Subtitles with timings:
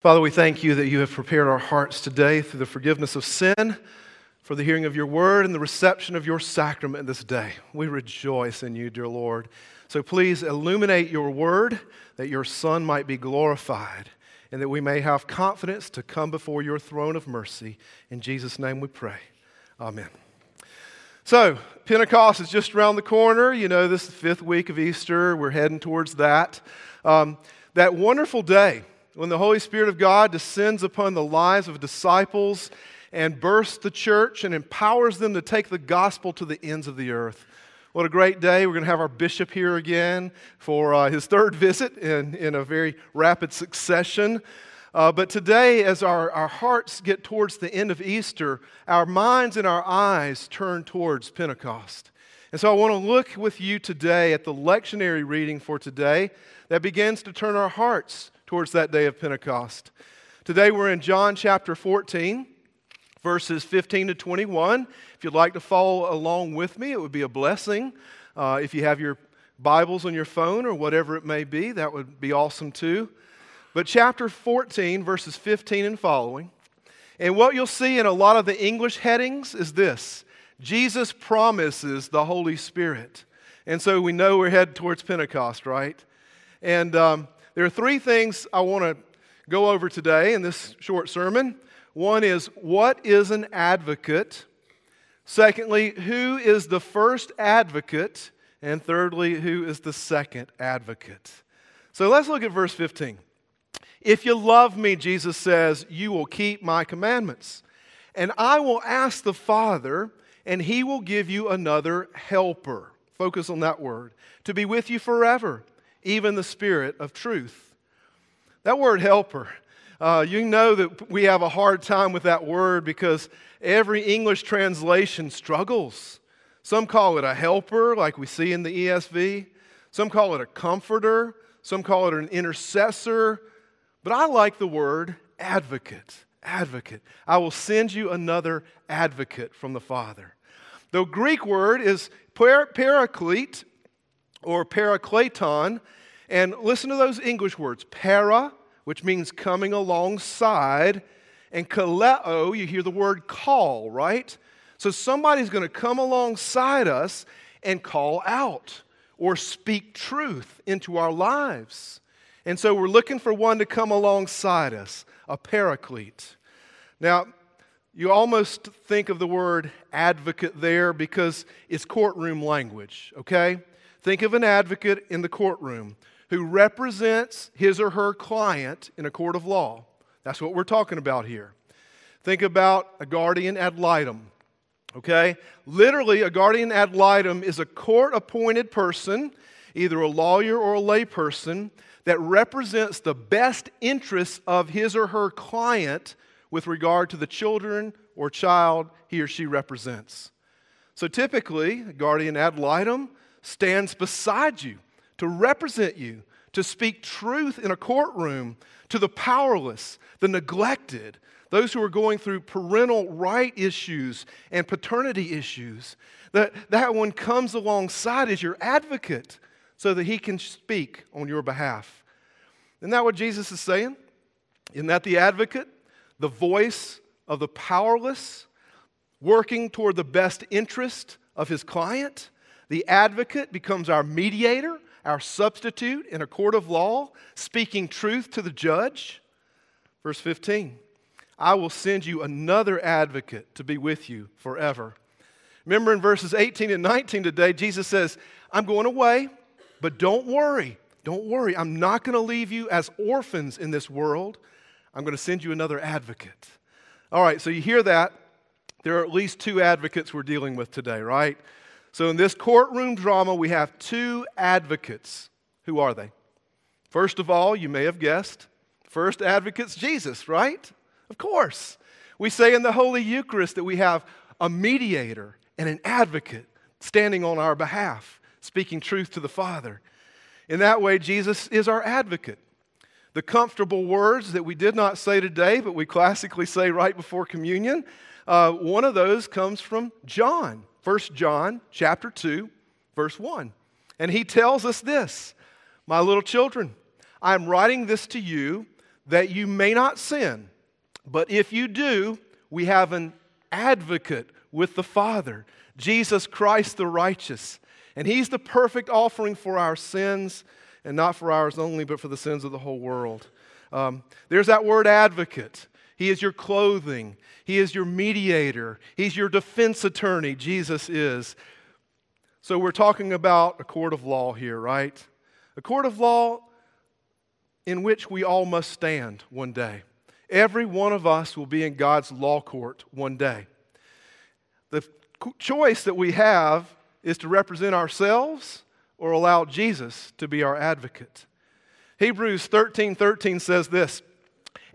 [0.00, 3.24] Father, we thank you that you have prepared our hearts today through the forgiveness of
[3.24, 3.76] sin,
[4.42, 7.54] for the hearing of your word, and the reception of your sacrament this day.
[7.72, 9.48] We rejoice in you, dear Lord.
[9.88, 11.80] So please illuminate your word
[12.14, 14.10] that your Son might be glorified
[14.52, 17.76] and that we may have confidence to come before your throne of mercy.
[18.08, 19.18] In Jesus' name we pray.
[19.80, 20.10] Amen.
[21.24, 23.52] So, Pentecost is just around the corner.
[23.52, 25.36] You know, this is the fifth week of Easter.
[25.36, 26.60] We're heading towards that.
[27.04, 27.36] Um,
[27.74, 28.84] that wonderful day
[29.18, 32.70] when the Holy Spirit of God descends upon the lives of disciples
[33.10, 36.96] and bursts the church and empowers them to take the gospel to the ends of
[36.96, 37.44] the earth.
[37.90, 38.64] What a great day.
[38.64, 42.54] We're going to have our bishop here again for uh, his third visit in, in
[42.54, 44.40] a very rapid succession.
[44.94, 49.56] Uh, but today, as our, our hearts get towards the end of Easter, our minds
[49.56, 52.12] and our eyes turn towards Pentecost.
[52.52, 56.30] And so I want to look with you today at the lectionary reading for today
[56.68, 59.90] that begins to turn our hearts towards that day of Pentecost.
[60.42, 62.46] Today we're in John chapter 14,
[63.22, 64.86] verses 15 to 21.
[65.14, 67.92] If you'd like to follow along with me, it would be a blessing.
[68.34, 69.18] Uh, if you have your
[69.58, 73.10] Bibles on your phone or whatever it may be, that would be awesome too.
[73.74, 76.50] But chapter 14, verses 15 and following.
[77.18, 80.24] And what you'll see in a lot of the English headings is this
[80.58, 83.26] Jesus promises the Holy Spirit.
[83.66, 86.02] And so we know we're headed towards Pentecost, right?
[86.62, 88.96] And um, there are three things I want to
[89.50, 91.56] go over today in this short sermon.
[91.92, 94.44] One is what is an advocate?
[95.24, 98.30] Secondly, who is the first advocate?
[98.62, 101.32] And thirdly, who is the second advocate?
[101.90, 103.18] So let's look at verse 15.
[104.02, 107.64] If you love me, Jesus says, you will keep my commandments.
[108.14, 110.12] And I will ask the Father,
[110.46, 112.92] and he will give you another helper.
[113.14, 114.12] Focus on that word.
[114.44, 115.64] To be with you forever
[116.02, 117.74] even the Spirit of truth.
[118.62, 119.48] That word helper,
[120.00, 123.28] uh, you know that we have a hard time with that word because
[123.60, 126.20] every English translation struggles.
[126.62, 129.46] Some call it a helper, like we see in the ESV.
[129.90, 131.34] Some call it a comforter.
[131.62, 133.40] Some call it an intercessor.
[134.04, 136.24] But I like the word advocate.
[136.42, 137.02] Advocate.
[137.26, 140.34] I will send you another advocate from the Father.
[140.90, 143.64] The Greek word is paraclete
[144.42, 145.80] or parakleton.
[146.28, 148.52] And listen to those English words para,
[148.84, 151.02] which means coming alongside,
[151.52, 154.36] and kaleo, you hear the word call, right?
[154.76, 157.26] So somebody's going to come alongside us
[157.62, 158.82] and call out
[159.16, 162.00] or speak truth into our lives.
[162.44, 166.36] And so we're looking for one to come alongside us, a paraclete.
[167.00, 167.26] Now,
[167.94, 173.58] you almost think of the word advocate there because it's courtroom language, okay?
[174.08, 175.94] Think of an advocate in the courtroom
[176.30, 179.84] who represents his or her client in a court of law.
[180.24, 181.52] That's what we're talking about here.
[182.22, 184.30] Think about a guardian ad litem.
[184.96, 185.36] Okay?
[185.66, 189.30] Literally, a guardian ad litem is a court appointed person,
[189.74, 191.70] either a lawyer or a layperson,
[192.04, 196.14] that represents the best interests of his or her client
[196.50, 200.30] with regard to the children or child he or she represents.
[200.94, 203.10] So typically, a guardian ad litem
[203.48, 204.78] stands beside you
[205.16, 206.22] to represent you,
[206.52, 208.56] to speak truth in a courtroom
[208.90, 211.18] to the powerless, the neglected,
[211.50, 215.96] those who are going through parental right issues and paternity issues.
[216.32, 219.38] That, that one comes alongside as your advocate
[219.78, 222.04] so that he can speak on your behalf.
[222.82, 223.96] Isn't that what Jesus is saying?
[224.74, 225.68] Isn't that the advocate?
[226.18, 228.46] The voice of the powerless,
[229.20, 232.28] working toward the best interest of his client?
[232.68, 238.42] The advocate becomes our mediator, our substitute in a court of law, speaking truth to
[238.42, 239.22] the judge.
[240.02, 240.78] Verse 15
[241.38, 244.94] I will send you another advocate to be with you forever.
[245.64, 248.18] Remember in verses 18 and 19 today, Jesus says,
[248.50, 249.28] I'm going away,
[249.80, 250.78] but don't worry.
[251.04, 251.56] Don't worry.
[251.56, 254.38] I'm not going to leave you as orphans in this world.
[254.94, 256.48] I'm going to send you another advocate.
[257.12, 258.12] All right, so you hear that.
[258.82, 261.38] There are at least two advocates we're dealing with today, right?
[261.98, 265.30] So, in this courtroom drama, we have two advocates.
[265.64, 266.12] Who are they?
[266.88, 268.46] First of all, you may have guessed,
[268.88, 270.70] first advocate's Jesus, right?
[271.10, 271.76] Of course.
[272.16, 274.06] We say in the Holy Eucharist that we have
[274.40, 276.46] a mediator and an advocate
[276.78, 279.80] standing on our behalf, speaking truth to the Father.
[280.48, 282.38] In that way, Jesus is our advocate.
[283.14, 287.26] The comfortable words that we did not say today, but we classically say right before
[287.26, 287.84] communion,
[288.28, 290.62] uh, one of those comes from John.
[290.88, 292.48] 1 John chapter 2,
[292.96, 293.52] verse 1.
[293.98, 295.34] And he tells us this
[295.86, 296.74] My little children,
[297.20, 298.64] I am writing this to you
[299.06, 300.48] that you may not sin.
[301.06, 302.18] But if you do,
[302.48, 303.12] we have an
[303.52, 305.44] advocate with the Father,
[305.76, 307.58] Jesus Christ the righteous.
[307.94, 310.42] And he's the perfect offering for our sins,
[310.86, 313.26] and not for ours only, but for the sins of the whole world.
[313.74, 315.66] Um, there's that word advocate.
[315.98, 320.36] He is your clothing, He is your mediator, He's your defense attorney.
[320.36, 321.34] Jesus is.
[322.40, 325.04] So we're talking about a court of law here, right?
[325.56, 326.40] A court of law
[327.66, 329.82] in which we all must stand one day.
[330.30, 333.48] Every one of us will be in God's law court one day.
[334.70, 334.84] The
[335.40, 338.62] choice that we have is to represent ourselves
[338.98, 341.26] or allow Jesus to be our advocate.
[341.98, 344.00] Hebrews 13 13 says this,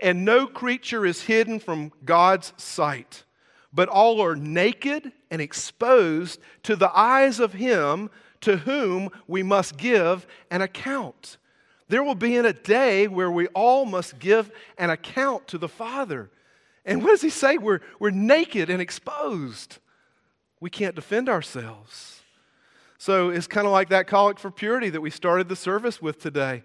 [0.03, 3.23] and no creature is hidden from God's sight,
[3.71, 8.11] but all are naked and exposed to the eyes of Him
[8.41, 11.37] to whom we must give an account.
[11.87, 15.69] There will be in a day where we all must give an account to the
[15.69, 16.29] Father.
[16.85, 17.57] And what does He say?
[17.57, 19.77] We're, we're naked and exposed.
[20.59, 22.21] We can't defend ourselves.
[22.97, 26.19] So it's kind of like that collect for purity that we started the service with
[26.19, 26.63] today.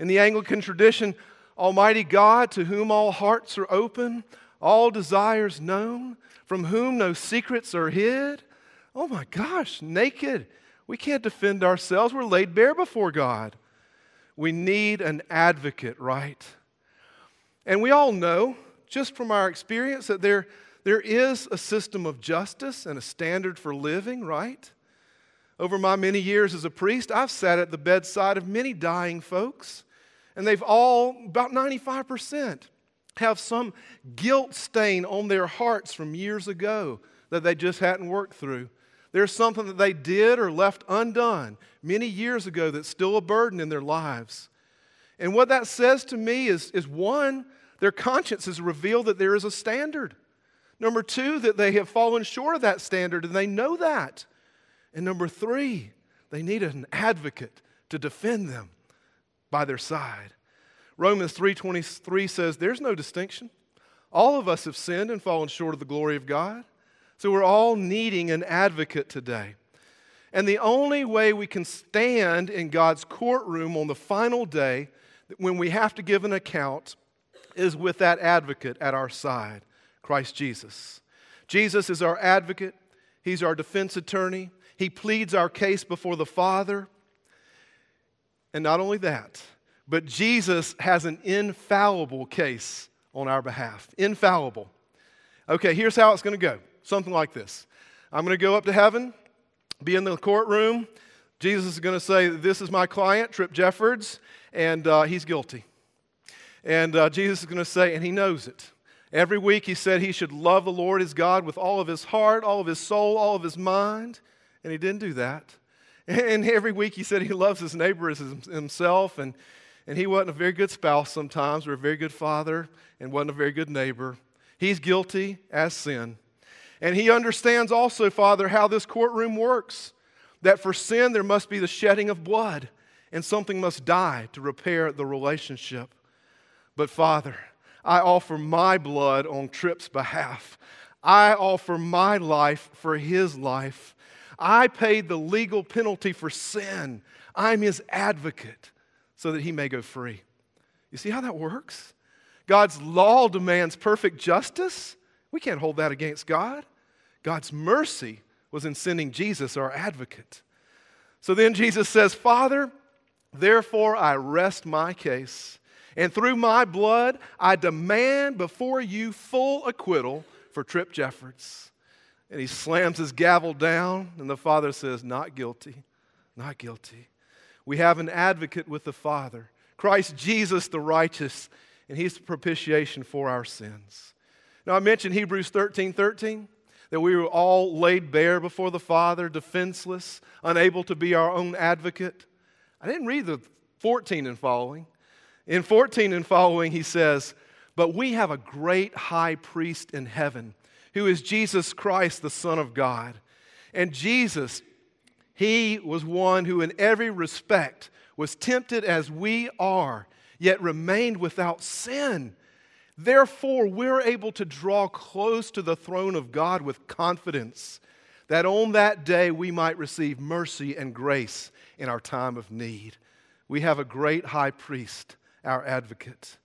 [0.00, 1.14] In the Anglican tradition,
[1.56, 4.24] Almighty God, to whom all hearts are open,
[4.60, 6.16] all desires known,
[6.46, 8.42] from whom no secrets are hid.
[8.94, 10.46] Oh my gosh, naked.
[10.86, 12.12] We can't defend ourselves.
[12.12, 13.56] We're laid bare before God.
[14.36, 16.44] We need an advocate, right?
[17.64, 18.56] And we all know,
[18.88, 20.46] just from our experience, that there,
[20.84, 24.70] there is a system of justice and a standard for living, right?
[25.58, 29.20] Over my many years as a priest, I've sat at the bedside of many dying
[29.20, 29.84] folks,
[30.36, 32.62] and they've all, about 95%,
[33.16, 33.74] have some
[34.16, 37.00] guilt stain on their hearts from years ago
[37.30, 38.68] that they just hadn't worked through.
[39.12, 43.60] There's something that they did or left undone many years ago that's still a burden
[43.60, 44.48] in their lives.
[45.18, 47.44] And what that says to me is, is one,
[47.80, 50.16] their conscience has revealed that there is a standard.
[50.80, 54.24] Number two, that they have fallen short of that standard and they know that.
[54.94, 55.92] And number three,
[56.30, 58.70] they need an advocate to defend them
[59.52, 60.34] by their side.
[60.96, 63.50] Romans 3:23 says there's no distinction.
[64.10, 66.64] All of us have sinned and fallen short of the glory of God.
[67.16, 69.54] So we're all needing an advocate today.
[70.32, 74.88] And the only way we can stand in God's courtroom on the final day
[75.36, 76.96] when we have to give an account
[77.54, 79.64] is with that advocate at our side,
[80.02, 81.00] Christ Jesus.
[81.46, 82.74] Jesus is our advocate,
[83.22, 84.50] He's our defense attorney,
[84.82, 86.88] he pleads our case before the Father.
[88.54, 89.42] And not only that,
[89.88, 93.88] but Jesus has an infallible case on our behalf.
[93.98, 94.70] Infallible.
[95.48, 97.66] Okay, here's how it's going to go something like this
[98.12, 99.14] I'm going to go up to heaven,
[99.82, 100.86] be in the courtroom.
[101.40, 104.20] Jesus is going to say, This is my client, Trip Jeffords,
[104.52, 105.64] and uh, he's guilty.
[106.64, 108.70] And uh, Jesus is going to say, and he knows it.
[109.12, 112.04] Every week he said he should love the Lord his God with all of his
[112.04, 114.20] heart, all of his soul, all of his mind
[114.62, 115.54] and he didn't do that.
[116.08, 119.34] And every week he said he loves his neighbor as himself, and,
[119.86, 122.68] and he wasn't a very good spouse sometimes, or a very good father,
[122.98, 124.16] and wasn't a very good neighbor.
[124.58, 126.18] He's guilty as sin.
[126.80, 129.92] And he understands also, Father, how this courtroom works
[130.42, 132.68] that for sin there must be the shedding of blood,
[133.12, 135.94] and something must die to repair the relationship.
[136.76, 137.36] But, Father,
[137.84, 140.58] I offer my blood on Tripp's behalf.
[141.02, 143.94] I offer my life for his life.
[144.42, 147.02] I paid the legal penalty for sin.
[147.34, 148.70] I'm his advocate
[149.16, 150.22] so that he may go free.
[150.90, 151.94] You see how that works?
[152.46, 154.96] God's law demands perfect justice.
[155.30, 156.66] We can't hold that against God.
[157.22, 158.20] God's mercy
[158.50, 160.42] was in sending Jesus, our advocate.
[161.20, 162.70] So then Jesus says, Father,
[163.32, 165.58] therefore I rest my case,
[165.96, 171.71] and through my blood I demand before you full acquittal for Trip Jeffords.
[172.32, 175.84] And he slams his gavel down, and the Father says, Not guilty,
[176.34, 177.08] not guilty.
[177.66, 181.50] We have an advocate with the Father, Christ Jesus the righteous,
[181.90, 184.14] and he's the propitiation for our sins.
[184.66, 186.48] Now, I mentioned Hebrews 13 13,
[186.88, 191.54] that we were all laid bare before the Father, defenseless, unable to be our own
[191.54, 192.24] advocate.
[192.80, 193.40] I didn't read the
[193.80, 194.86] 14 and following.
[195.46, 197.34] In 14 and following, he says,
[197.76, 200.54] But we have a great high priest in heaven
[200.94, 203.20] who is Jesus Christ, the Son of God.
[203.72, 204.62] And Jesus,
[205.34, 210.06] he was one who, in every respect, was tempted as we are,
[210.38, 212.36] yet remained without sin.
[212.98, 217.80] Therefore, we're able to draw close to the throne of God with confidence
[218.28, 222.96] that on that day we might receive mercy and grace in our time of need.
[223.48, 226.36] We have a great high priest, our advocate.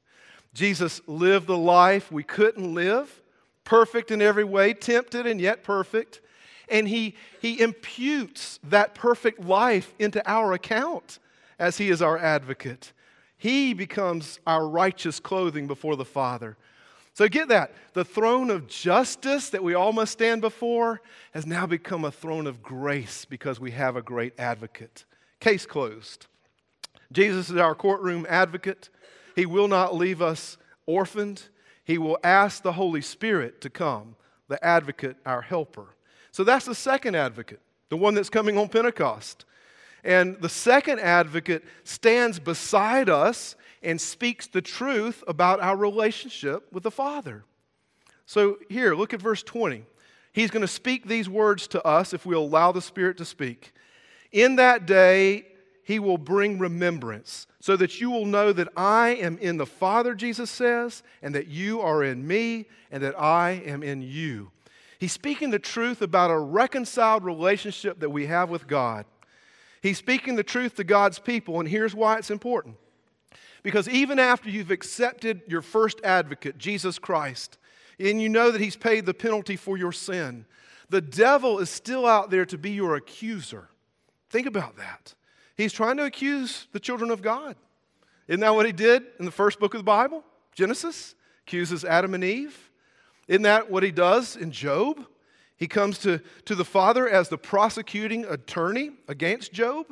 [0.53, 3.21] Jesus lived the life we couldn't live,
[3.63, 6.21] perfect in every way, tempted and yet perfect.
[6.69, 11.19] And he, he imputes that perfect life into our account
[11.59, 12.91] as he is our advocate.
[13.37, 16.57] He becomes our righteous clothing before the Father.
[17.13, 17.73] So get that.
[17.93, 21.01] The throne of justice that we all must stand before
[21.31, 25.05] has now become a throne of grace because we have a great advocate.
[25.39, 26.27] Case closed.
[27.11, 28.89] Jesus is our courtroom advocate.
[29.37, 31.43] He will not leave us orphaned.
[31.83, 34.15] He will ask the Holy Spirit to come,
[34.47, 35.95] the advocate, our helper.
[36.31, 39.45] So that's the second advocate, the one that's coming on Pentecost.
[40.03, 46.81] And the second advocate stands beside us and speaks the truth about our relationship with
[46.81, 47.43] the Father.
[48.25, 49.83] So here, look at verse 20.
[50.33, 53.71] He's going to speak these words to us if we allow the Spirit to speak.
[54.31, 55.45] In that day,
[55.87, 60.15] he will bring remembrance, so that you will know that I am in the Father,
[60.15, 64.51] Jesus says, and that you are in me, and that I am in you.
[64.99, 69.05] He's speaking the truth about a reconciled relationship that we have with God.
[69.81, 72.75] He's speaking the truth to God's people, and here's why it's important.
[73.63, 77.57] Because even after you've accepted your first advocate, Jesus Christ,
[77.97, 80.47] and you know that He's paid the penalty for your sin,
[80.89, 83.69] the devil is still out there to be your accuser.
[84.29, 85.13] Think about that.
[85.57, 87.55] He's trying to accuse the children of God.
[88.27, 90.23] Isn't that what he did in the first book of the Bible?
[90.53, 91.15] Genesis?
[91.47, 92.71] Accuses Adam and Eve.
[93.27, 95.05] Isn't that what he does in Job?
[95.55, 99.87] He comes to, to the Father as the prosecuting attorney against Job.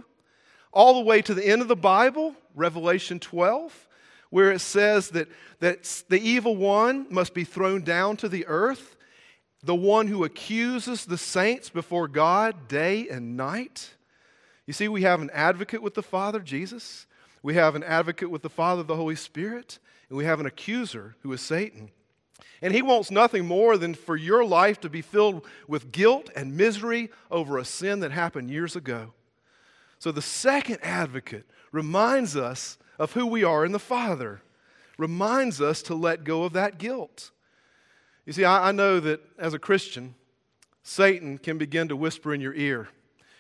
[0.72, 3.88] All the way to the end of the Bible, Revelation 12,
[4.30, 5.30] where it says that,
[5.60, 8.96] that the evil one must be thrown down to the earth,
[9.64, 13.96] the one who accuses the saints before God day and night.
[14.66, 17.06] You see, we have an advocate with the Father, Jesus.
[17.44, 19.80] We have an advocate with the Father, the Holy Spirit.
[20.10, 21.92] And we have an accuser who is Satan.
[22.62, 26.58] And he wants nothing more than for your life to be filled with guilt and
[26.58, 29.14] misery over a sin that happened years ago.
[30.00, 34.42] So the second advocate reminds us of who we are in the Father,
[34.98, 37.32] reminds us to let go of that guilt.
[38.26, 40.16] You see, I, I know that as a Christian,
[40.82, 42.90] Satan can begin to whisper in your ear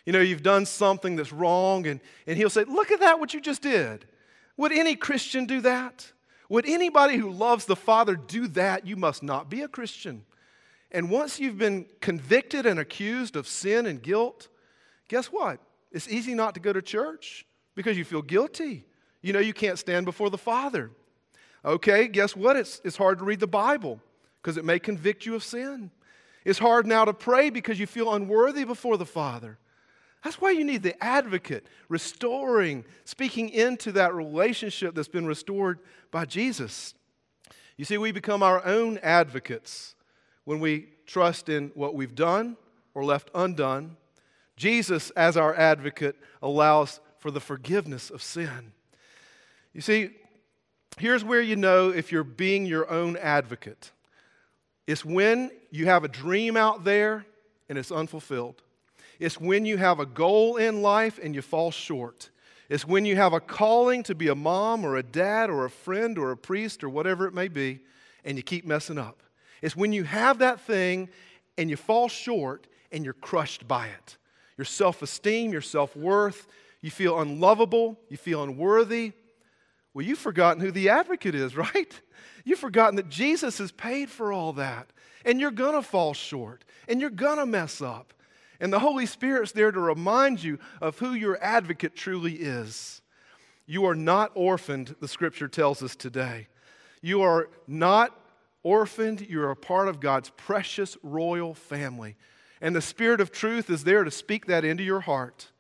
[0.05, 3.33] you know, you've done something that's wrong, and, and he'll say, Look at that, what
[3.33, 4.05] you just did.
[4.57, 6.12] Would any Christian do that?
[6.47, 8.85] Would anybody who loves the Father do that?
[8.85, 10.24] You must not be a Christian.
[10.91, 14.47] And once you've been convicted and accused of sin and guilt,
[15.07, 15.59] guess what?
[15.91, 18.85] It's easy not to go to church because you feel guilty.
[19.21, 20.91] You know, you can't stand before the Father.
[21.65, 22.55] Okay, guess what?
[22.55, 24.00] It's, it's hard to read the Bible
[24.41, 25.89] because it may convict you of sin.
[26.45, 29.57] It's hard now to pray because you feel unworthy before the Father.
[30.25, 35.77] That's why you need the advocate, restoring, speaking into that relationship that's been restored
[36.10, 36.96] by Jesus.
[37.77, 39.94] You see, we become our own advocates
[40.44, 42.58] when we trust in what we've done
[42.96, 43.98] or left undone.
[44.58, 48.72] Jesus, as our advocate, allows for the forgiveness of sin.
[49.74, 50.10] You see,
[50.98, 53.91] here's where you know if you're being your own advocate
[54.88, 57.25] it's when you have a dream out there
[57.70, 58.62] and it's unfulfilled.
[59.19, 62.29] It's when you have a goal in life and you fall short.
[62.69, 65.69] It's when you have a calling to be a mom or a dad or a
[65.69, 67.79] friend or a priest or whatever it may be
[68.24, 69.22] and you keep messing up.
[69.62, 71.10] It's when you have that thing
[71.57, 74.17] and you fall short and you're crushed by it.
[74.57, 76.48] Your self esteem, your self worth,
[76.81, 79.13] you feel unlovable, you feel unworthy.
[79.93, 82.01] Well, you've forgotten who the advocate is, right?
[82.43, 84.91] You've forgotten that Jesus has paid for all that.
[85.24, 88.13] And you're to fall short and you're to mess up.
[88.59, 93.01] And the Holy Spirit's there to remind you of who your advocate truly is.
[93.65, 96.47] You are not orphaned, the scripture tells us today.
[97.01, 98.19] You are not
[98.63, 102.15] orphaned, you're a part of God's precious royal family.
[102.62, 105.51] And the Spirit of truth is there to speak that into your heart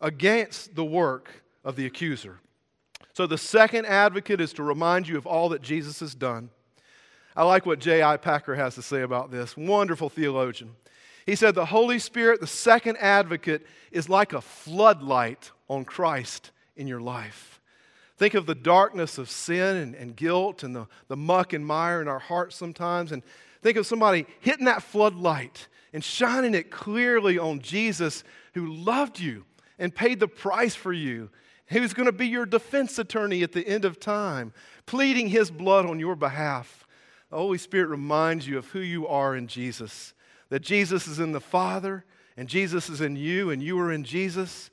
[0.00, 2.40] against the work of the accuser.
[3.14, 6.50] So the second advocate is to remind you of all that Jesus has done.
[7.36, 8.16] I like what J.I.
[8.18, 9.56] Packer has to say about this.
[9.56, 10.74] Wonderful theologian.
[11.26, 16.86] He said, The Holy Spirit, the second advocate, is like a floodlight on Christ in
[16.86, 17.60] your life.
[18.16, 22.00] Think of the darkness of sin and, and guilt and the, the muck and mire
[22.00, 23.12] in our hearts sometimes.
[23.12, 23.22] And
[23.62, 28.24] think of somebody hitting that floodlight and shining it clearly on Jesus
[28.54, 29.44] who loved you
[29.78, 31.30] and paid the price for you,
[31.66, 34.52] who's going to be your defense attorney at the end of time,
[34.86, 36.86] pleading his blood on your behalf.
[37.30, 40.12] The Holy Spirit reminds you of who you are in Jesus
[40.52, 42.04] that Jesus is in the Father
[42.36, 44.68] and Jesus is in you and you are in Jesus.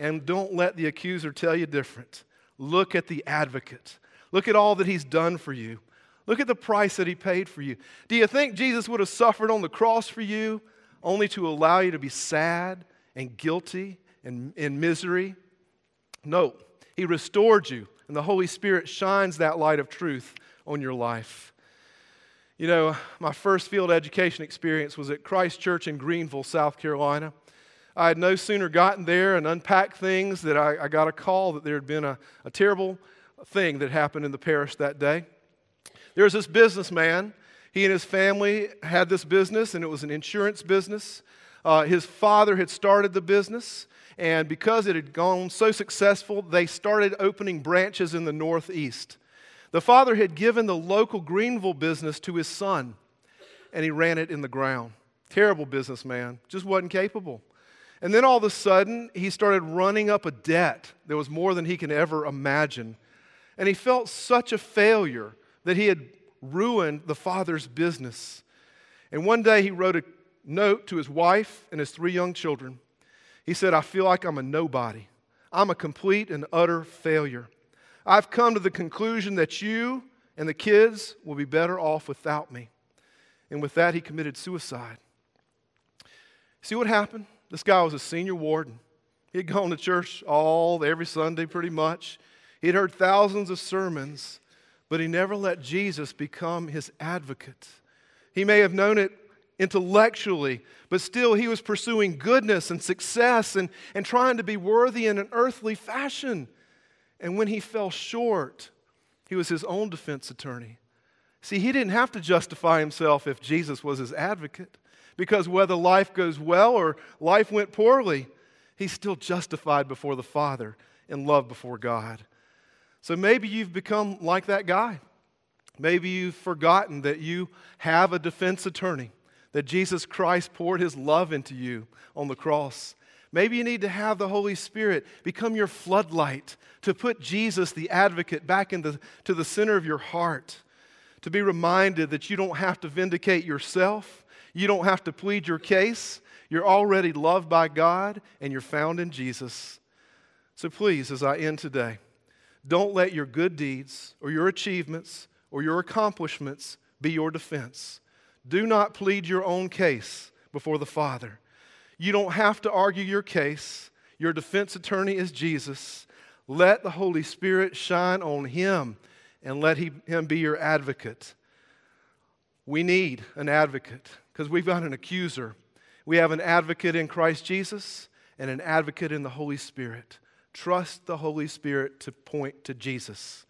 [0.00, 2.24] And don't let the accuser tell you different.
[2.56, 3.98] Look at the advocate.
[4.32, 5.80] Look at all that He's done for you.
[6.24, 7.76] Look at the price that He paid for you.
[8.08, 10.62] Do you think Jesus would have suffered on the cross for you
[11.02, 15.34] only to allow you to be sad and guilty and in misery?
[16.24, 16.54] No,
[16.96, 20.34] He restored you, and the Holy Spirit shines that light of truth
[20.66, 21.52] on your life.
[22.60, 27.32] You know, my first field education experience was at Christ Church in Greenville, South Carolina.
[27.94, 31.52] I had no sooner gotten there and unpacked things that I, I got a call
[31.52, 32.98] that there had been a, a terrible
[33.46, 35.24] thing that happened in the parish that day.
[36.16, 37.32] There was this businessman.
[37.70, 41.22] He and his family had this business, and it was an insurance business.
[41.64, 43.86] Uh, his father had started the business,
[44.18, 49.16] and because it had gone so successful, they started opening branches in the Northeast.
[49.70, 52.94] The father had given the local Greenville business to his son,
[53.72, 54.92] and he ran it in the ground.
[55.28, 57.42] Terrible businessman, just wasn't capable.
[58.00, 61.52] And then all of a sudden, he started running up a debt that was more
[61.52, 62.96] than he can ever imagine.
[63.58, 65.34] And he felt such a failure
[65.64, 66.08] that he had
[66.40, 68.42] ruined the father's business.
[69.10, 70.04] And one day he wrote a
[70.44, 72.78] note to his wife and his three young children.
[73.44, 75.08] He said, I feel like I'm a nobody.
[75.52, 77.48] I'm a complete and utter failure.
[78.08, 80.02] I've come to the conclusion that you
[80.38, 82.70] and the kids will be better off without me.
[83.50, 84.96] And with that, he committed suicide.
[86.62, 87.26] See what happened?
[87.50, 88.80] This guy was a senior warden.
[89.30, 92.18] He had gone to church all every Sunday pretty much.
[92.62, 94.40] He'd heard thousands of sermons,
[94.88, 97.68] but he never let Jesus become his advocate.
[98.32, 99.12] He may have known it
[99.58, 105.06] intellectually, but still he was pursuing goodness and success and, and trying to be worthy
[105.06, 106.48] in an earthly fashion.
[107.20, 108.70] And when he fell short,
[109.28, 110.78] he was his own defense attorney.
[111.40, 114.78] See, he didn't have to justify himself if Jesus was his advocate,
[115.16, 118.28] because whether life goes well or life went poorly,
[118.76, 120.76] he's still justified before the Father
[121.08, 122.24] and loved before God.
[123.00, 125.00] So maybe you've become like that guy.
[125.78, 127.48] Maybe you've forgotten that you
[127.78, 129.12] have a defense attorney,
[129.52, 132.96] that Jesus Christ poured his love into you on the cross.
[133.32, 137.90] Maybe you need to have the Holy Spirit become your floodlight to put Jesus, the
[137.90, 140.62] advocate, back into to the center of your heart.
[141.22, 145.46] To be reminded that you don't have to vindicate yourself, you don't have to plead
[145.46, 146.20] your case.
[146.48, 149.78] You're already loved by God and you're found in Jesus.
[150.54, 151.98] So please, as I end today,
[152.66, 158.00] don't let your good deeds or your achievements or your accomplishments be your defense.
[158.46, 161.38] Do not plead your own case before the Father.
[161.98, 163.90] You don't have to argue your case.
[164.18, 166.06] Your defense attorney is Jesus.
[166.46, 168.96] Let the Holy Spirit shine on him
[169.42, 171.34] and let he, him be your advocate.
[172.66, 175.56] We need an advocate because we've got an accuser.
[176.06, 178.08] We have an advocate in Christ Jesus
[178.38, 180.18] and an advocate in the Holy Spirit.
[180.52, 183.44] Trust the Holy Spirit to point to Jesus.